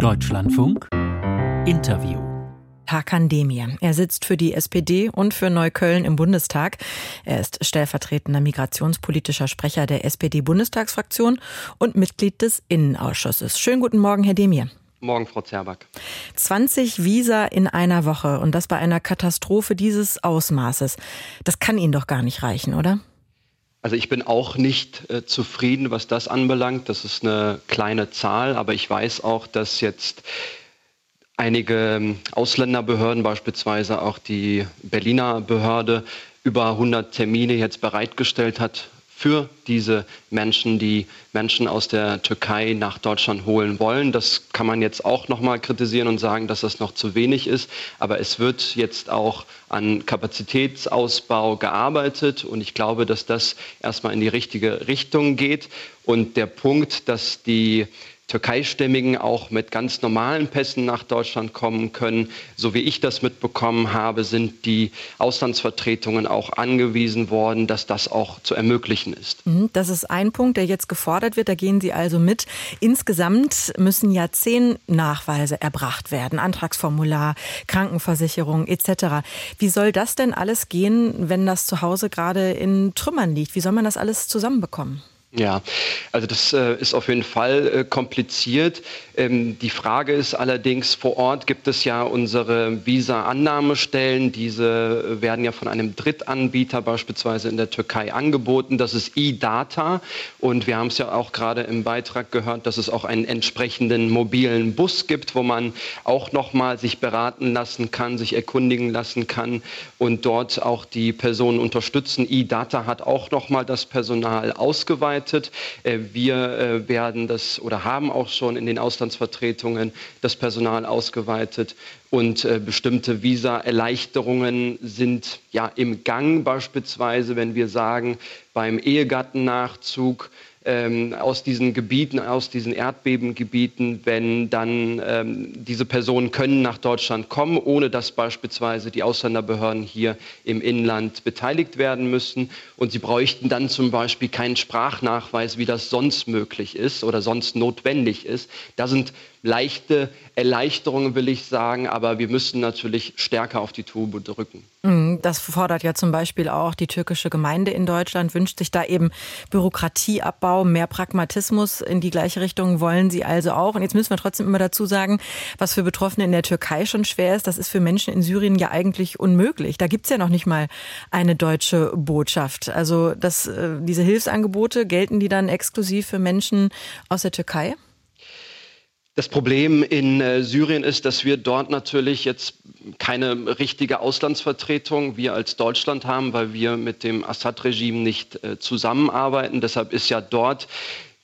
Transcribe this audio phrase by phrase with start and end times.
[0.00, 0.88] Deutschlandfunk
[1.66, 2.18] Interview
[2.86, 3.76] Hakan Demir.
[3.82, 6.78] Er sitzt für die SPD und für Neukölln im Bundestag.
[7.26, 11.38] Er ist stellvertretender migrationspolitischer Sprecher der SPD-Bundestagsfraktion
[11.76, 13.60] und Mitglied des Innenausschusses.
[13.60, 14.70] Schönen guten Morgen, Herr Demir.
[15.00, 15.86] Morgen, Frau Zerback.
[16.34, 20.96] 20 Visa in einer Woche und das bei einer Katastrophe dieses Ausmaßes.
[21.44, 23.00] Das kann Ihnen doch gar nicht reichen, oder?
[23.82, 26.88] Also ich bin auch nicht äh, zufrieden, was das anbelangt.
[26.88, 30.22] Das ist eine kleine Zahl, aber ich weiß auch, dass jetzt
[31.36, 36.04] einige ähm, Ausländerbehörden, beispielsweise auch die Berliner Behörde,
[36.44, 38.88] über 100 Termine jetzt bereitgestellt hat
[39.20, 44.12] für diese Menschen, die Menschen aus der Türkei nach Deutschland holen wollen.
[44.12, 47.46] Das kann man jetzt auch noch mal kritisieren und sagen, dass das noch zu wenig
[47.46, 47.68] ist.
[47.98, 54.20] Aber es wird jetzt auch an Kapazitätsausbau gearbeitet und ich glaube, dass das erstmal in
[54.22, 55.68] die richtige Richtung geht.
[56.06, 57.88] Und der Punkt, dass die
[58.30, 62.30] Türkeistämmigen auch mit ganz normalen Pässen nach Deutschland kommen können.
[62.54, 68.40] So wie ich das mitbekommen habe, sind die Auslandsvertretungen auch angewiesen worden, dass das auch
[68.40, 69.44] zu ermöglichen ist.
[69.48, 71.48] Mhm, das ist ein Punkt, der jetzt gefordert wird.
[71.48, 72.46] Da gehen Sie also mit.
[72.78, 76.38] Insgesamt müssen ja zehn Nachweise erbracht werden.
[76.38, 77.34] Antragsformular,
[77.66, 79.26] Krankenversicherung etc.
[79.58, 83.56] Wie soll das denn alles gehen, wenn das zu Hause gerade in Trümmern liegt?
[83.56, 85.02] Wie soll man das alles zusammenbekommen?
[85.32, 85.62] Ja,
[86.10, 88.82] also das äh, ist auf jeden Fall äh, kompliziert.
[89.16, 94.32] Ähm, die Frage ist allerdings, vor Ort gibt es ja unsere Visa-Annahmestellen.
[94.32, 98.76] Diese äh, werden ja von einem Drittanbieter beispielsweise in der Türkei angeboten.
[98.76, 100.00] Das ist e-Data.
[100.40, 104.10] Und wir haben es ja auch gerade im Beitrag gehört, dass es auch einen entsprechenden
[104.10, 109.62] mobilen Bus gibt, wo man auch nochmal sich beraten lassen kann, sich erkundigen lassen kann
[109.98, 112.26] und dort auch die Personen unterstützen.
[112.28, 115.50] E-Data hat auch nochmal das Personal ausgeweitet vorbereitet.
[115.82, 121.76] Äh, wir äh, werden das oder haben auch schon in den Auslandsvertretungen das Personal ausgeweitet
[122.10, 128.18] und äh, bestimmte Visa-Erleichterungen sind ja im Gang beispielsweise, wenn wir sagen,
[128.52, 130.30] beim Ehegattennachzug
[130.64, 137.30] ähm, aus diesen Gebieten, aus diesen Erdbebengebieten, wenn dann ähm, diese Personen können nach Deutschland
[137.30, 142.50] kommen, ohne dass beispielsweise die Ausländerbehörden hier im Inland beteiligt werden müssen.
[142.76, 147.56] Und sie bräuchten dann zum Beispiel keinen Sprachnachweis, wie das sonst möglich ist oder sonst
[147.56, 148.50] notwendig ist.
[148.76, 154.22] Da sind leichte Erleichterungen, will ich sagen, aber wir müssen natürlich stärker auf die Tube
[154.22, 154.64] drücken.
[154.82, 158.84] Mhm, das fordert ja zum Beispiel auch die türkische Gemeinde in Deutschland, wünscht sich da
[158.84, 159.10] eben
[159.50, 163.74] Bürokratieabbau, mehr Pragmatismus in die gleiche Richtung wollen sie also auch.
[163.74, 165.20] Und jetzt müssen wir trotzdem immer dazu sagen,
[165.58, 168.56] was für Betroffene in der Türkei schon schwer ist, das ist für Menschen in Syrien
[168.56, 169.78] ja eigentlich unmöglich.
[169.78, 170.68] Da gibt es ja noch nicht mal
[171.10, 172.68] eine deutsche Botschaft.
[172.68, 176.70] Also das, äh, diese Hilfsangebote, gelten die dann exklusiv für Menschen
[177.08, 177.74] aus der Türkei?
[179.16, 182.54] Das Problem in äh, Syrien ist, dass wir dort natürlich jetzt
[182.98, 189.60] keine richtige Auslandsvertretung, wir als Deutschland haben, weil wir mit dem Assad-Regime nicht äh, zusammenarbeiten.
[189.60, 190.68] Deshalb ist ja dort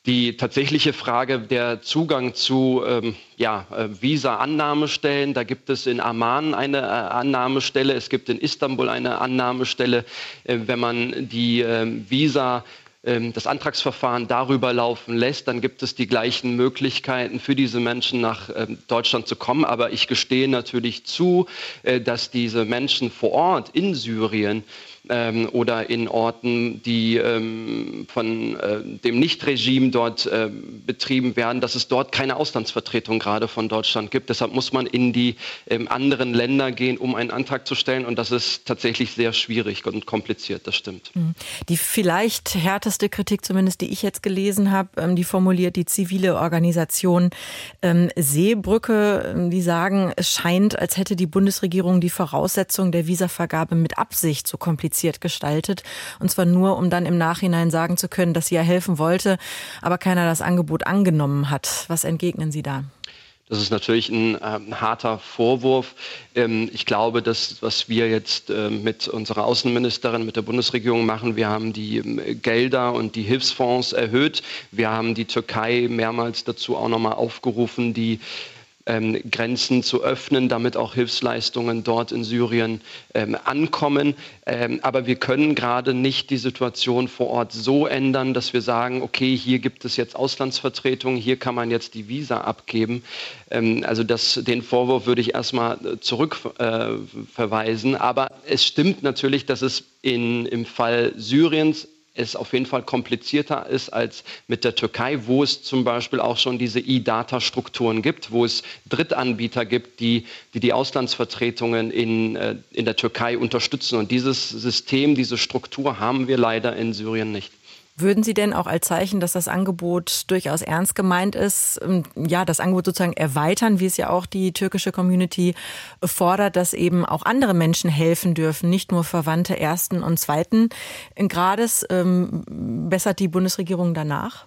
[0.07, 5.35] die tatsächliche Frage der Zugang zu ähm, ja, äh, Visa-Annahmestellen.
[5.35, 10.05] Da gibt es in Amman eine Annahmestelle, es gibt in Istanbul eine Annahmestelle.
[10.45, 12.65] Äh, wenn man die äh, Visa
[13.07, 18.51] das Antragsverfahren darüber laufen lässt, dann gibt es die gleichen Möglichkeiten für diese Menschen nach
[18.53, 19.65] ähm, Deutschland zu kommen.
[19.65, 21.47] Aber ich gestehe natürlich zu,
[21.85, 24.65] äh, dass diese Menschen vor Ort in Syrien
[25.09, 30.51] ähm, oder in Orten, die ähm, von äh, dem Nicht-Regime dort äh,
[30.87, 34.31] betrieben werden, dass es dort keine Auslandsvertretung gerade von Deutschland gibt.
[34.31, 35.37] Deshalb muss man in die
[35.69, 38.05] ähm, anderen Länder gehen, um einen Antrag zu stellen.
[38.05, 41.11] Und das ist tatsächlich sehr schwierig und kompliziert, das stimmt.
[41.15, 41.35] Mhm.
[41.69, 46.37] Die vielleicht härteste Kritik, zumindest die ich jetzt gelesen habe, ähm, die formuliert die zivile
[46.37, 47.31] Organisation
[47.83, 49.35] ähm, Seebrücke.
[49.37, 54.47] Ähm, die sagen, es scheint, als hätte die Bundesregierung die Voraussetzungen der Visavergabe mit Absicht
[54.47, 55.83] zu kompliziert kompliziert gestaltet.
[56.21, 59.37] Und zwar nur, um dann im Nachhinein sagen zu können, dass sie ja helfen wollte,
[59.83, 61.85] aber keiner das Angebot angenommen hat.
[61.89, 62.85] Was entgegnen Sie da?
[63.49, 65.95] Das ist natürlich ein, ein harter Vorwurf.
[66.35, 71.37] Ähm, ich glaube, dass was wir jetzt äh, mit unserer Außenministerin, mit der Bundesregierung machen,
[71.37, 74.43] wir haben die ähm, Gelder und die Hilfsfonds erhöht.
[74.73, 78.19] Wir haben die Türkei mehrmals dazu auch nochmal aufgerufen, die
[78.87, 82.81] ähm, Grenzen zu öffnen, damit auch Hilfsleistungen dort in Syrien
[83.15, 84.15] ähm, ankommen.
[84.47, 89.03] Ähm, aber wir können gerade nicht die Situation vor Ort so ändern, dass wir sagen,
[89.03, 93.03] okay, hier gibt es jetzt Auslandsvertretungen, hier kann man jetzt die Visa abgeben.
[93.51, 97.95] Ähm, also das, den Vorwurf würde ich erstmal äh, zurückverweisen.
[97.95, 102.83] Äh, aber es stimmt natürlich, dass es in, im Fall Syriens es auf jeden Fall
[102.83, 108.31] komplizierter ist als mit der Türkei, wo es zum Beispiel auch schon diese E-Data-Strukturen gibt,
[108.33, 110.17] wo es Drittanbieter gibt, die
[110.55, 113.99] die, die Auslandsvertretungen in, äh, in der Türkei unterstützen.
[113.99, 117.53] Und dieses System, diese Struktur haben wir leider in Syrien nicht.
[117.99, 122.45] Würden Sie denn auch als Zeichen, dass das Angebot durchaus ernst gemeint ist, ähm, ja,
[122.45, 125.55] das Angebot sozusagen erweitern, wie es ja auch die türkische Community
[126.05, 130.69] fordert, dass eben auch andere Menschen helfen dürfen, nicht nur Verwandte ersten und zweiten
[131.17, 131.87] Grades?
[131.89, 132.45] Ähm,
[132.91, 134.47] bessert die Bundesregierung danach?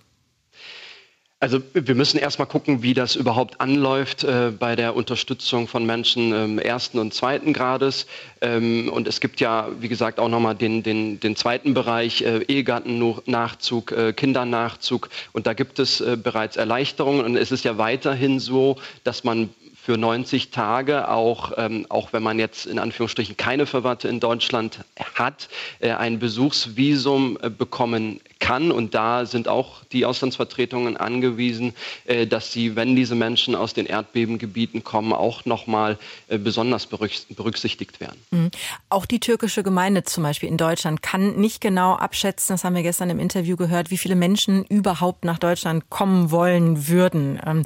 [1.42, 6.34] Also wir müssen erstmal gucken, wie das überhaupt anläuft äh, bei der Unterstützung von Menschen
[6.34, 8.08] ähm, ersten und zweiten Grades.
[8.42, 12.40] Ähm, und es gibt ja, wie gesagt, auch nochmal den, den, den zweiten Bereich, äh,
[12.40, 15.08] Ehegattennachzug, äh, Kindernachzug.
[15.32, 17.24] Und da gibt es äh, bereits Erleichterungen.
[17.24, 18.76] Und es ist ja weiterhin so,
[19.06, 19.50] dass man
[19.90, 24.82] für 90 Tage, auch, ähm, auch wenn man jetzt in Anführungsstrichen keine Verwandte in Deutschland
[25.16, 25.50] hat,
[25.80, 28.20] äh, ein Besuchsvisum äh, bekommen
[28.50, 28.72] kann.
[28.72, 31.76] Und da sind auch die Auslandsvertretungen angewiesen,
[32.06, 36.00] äh, dass sie, wenn diese Menschen aus den Erdbebengebieten kommen, auch nochmal
[36.30, 38.20] äh, besonders berücksichtigt werden.
[38.32, 38.50] Mhm.
[38.90, 42.82] Auch die türkische Gemeinde zum Beispiel in Deutschland kann nicht genau abschätzen, das haben wir
[42.82, 47.40] gestern im Interview gehört, wie viele Menschen überhaupt nach Deutschland kommen wollen würden.
[47.46, 47.64] Ähm,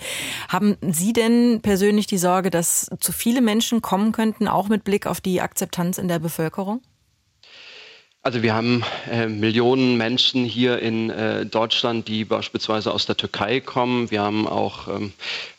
[0.49, 5.07] haben Sie denn persönlich die Sorge, dass zu viele Menschen kommen könnten, auch mit Blick
[5.07, 6.81] auf die Akzeptanz in der Bevölkerung?
[8.25, 13.59] Also wir haben äh, Millionen Menschen hier in äh, Deutschland, die beispielsweise aus der Türkei
[13.59, 14.11] kommen.
[14.11, 15.11] Wir haben auch ähm,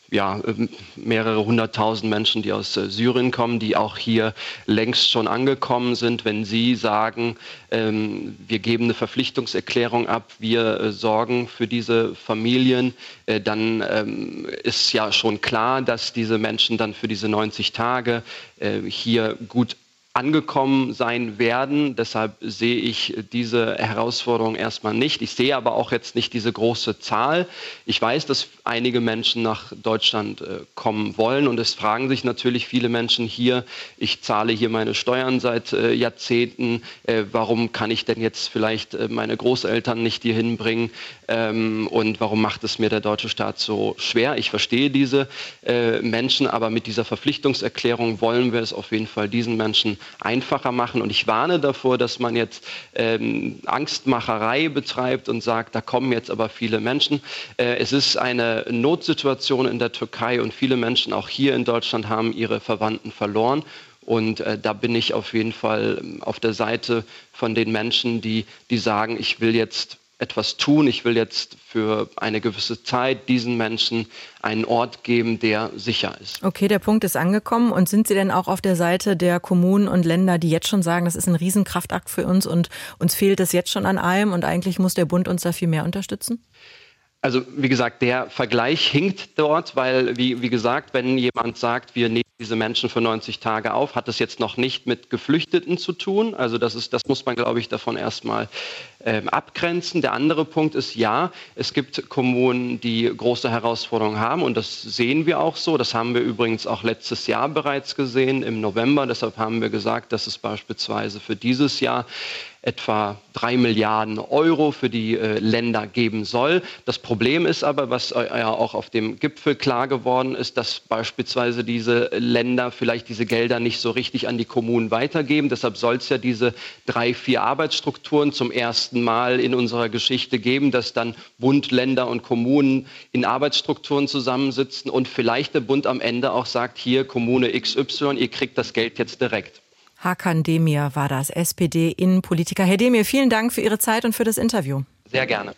[0.09, 4.33] ja, ähm, mehrere hunderttausend Menschen, die aus äh, Syrien kommen, die auch hier
[4.65, 6.25] längst schon angekommen sind.
[6.25, 7.37] Wenn Sie sagen,
[7.69, 12.95] ähm, wir geben eine Verpflichtungserklärung ab, wir äh, sorgen für diese Familien,
[13.27, 18.23] äh, dann ähm, ist ja schon klar, dass diese Menschen dann für diese 90 Tage
[18.59, 19.75] äh, hier gut
[20.15, 21.97] angekommen sein werden.
[21.97, 25.21] Deshalb sehe ich diese Herausforderung erstmal nicht.
[25.21, 27.49] Ich sehe aber auch jetzt nicht diese große Zahl.
[27.85, 32.65] Ich weiß, dass einige Menschen nach Deutschland äh, kommen wollen und es fragen sich natürlich
[32.65, 33.65] viele Menschen hier,
[33.97, 38.97] ich zahle hier meine Steuern seit äh, Jahrzehnten, äh, warum kann ich denn jetzt vielleicht
[39.09, 40.91] meine Großeltern nicht hier hinbringen
[41.27, 44.37] ähm, und warum macht es mir der deutsche Staat so schwer?
[44.37, 45.27] Ich verstehe diese
[46.01, 51.01] Menschen, aber mit dieser Verpflichtungserklärung wollen wir es auf jeden Fall diesen Menschen einfacher machen.
[51.01, 56.31] Und ich warne davor, dass man jetzt ähm, Angstmacherei betreibt und sagt, da kommen jetzt
[56.31, 57.21] aber viele Menschen.
[57.57, 62.09] Äh, es ist eine Notsituation in der Türkei und viele Menschen auch hier in Deutschland
[62.09, 63.63] haben ihre Verwandten verloren.
[64.05, 67.03] Und äh, da bin ich auf jeden Fall ähm, auf der Seite
[67.33, 70.87] von den Menschen, die, die sagen, ich will jetzt etwas tun.
[70.87, 74.07] Ich will jetzt für eine gewisse Zeit diesen Menschen
[74.41, 76.41] einen Ort geben, der sicher ist.
[76.41, 77.71] Okay, der Punkt ist angekommen.
[77.71, 80.83] Und sind Sie denn auch auf der Seite der Kommunen und Länder, die jetzt schon
[80.83, 84.31] sagen, das ist ein Riesenkraftakt für uns und uns fehlt es jetzt schon an allem
[84.31, 86.43] und eigentlich muss der Bund uns da viel mehr unterstützen?
[87.25, 92.07] Also wie gesagt, der Vergleich hinkt dort, weil wie, wie gesagt, wenn jemand sagt, wir
[92.07, 95.93] nehmen diese Menschen für 90 Tage auf, hat das jetzt noch nicht mit Geflüchteten zu
[95.93, 96.35] tun.
[96.35, 98.47] Also das ist, das muss man, glaube ich, davon erstmal
[99.03, 100.03] ähm, abgrenzen.
[100.03, 105.25] Der andere Punkt ist ja, es gibt Kommunen, die große Herausforderungen haben und das sehen
[105.25, 105.77] wir auch so.
[105.77, 109.07] Das haben wir übrigens auch letztes Jahr bereits gesehen im November.
[109.07, 112.05] Deshalb haben wir gesagt, dass es beispielsweise für dieses Jahr
[112.65, 116.63] etwa drei Milliarden Euro für die äh, Länder geben soll.
[116.85, 120.79] Das Problem ist aber, was äh, ja auch auf dem Gipfel klar geworden ist, dass
[120.79, 125.49] beispielsweise diese Länder vielleicht diese Gelder nicht so richtig an die Kommunen weitergeben.
[125.49, 126.55] Deshalb soll es ja diese
[126.87, 132.23] drei, vier Arbeitsstrukturen zum ersten Mal in unserer Geschichte geben, dass dann Bund, Länder und
[132.23, 138.15] Kommunen in Arbeitsstrukturen zusammensitzen und vielleicht der Bund am Ende auch sagt, hier Kommune XY,
[138.17, 139.61] ihr kriegt das Geld jetzt direkt.
[140.05, 142.63] Hakan Demir war das, SPD-Innenpolitiker.
[142.63, 144.83] Herr Demir, vielen Dank für Ihre Zeit und für das Interview.
[145.09, 145.55] Sehr gerne.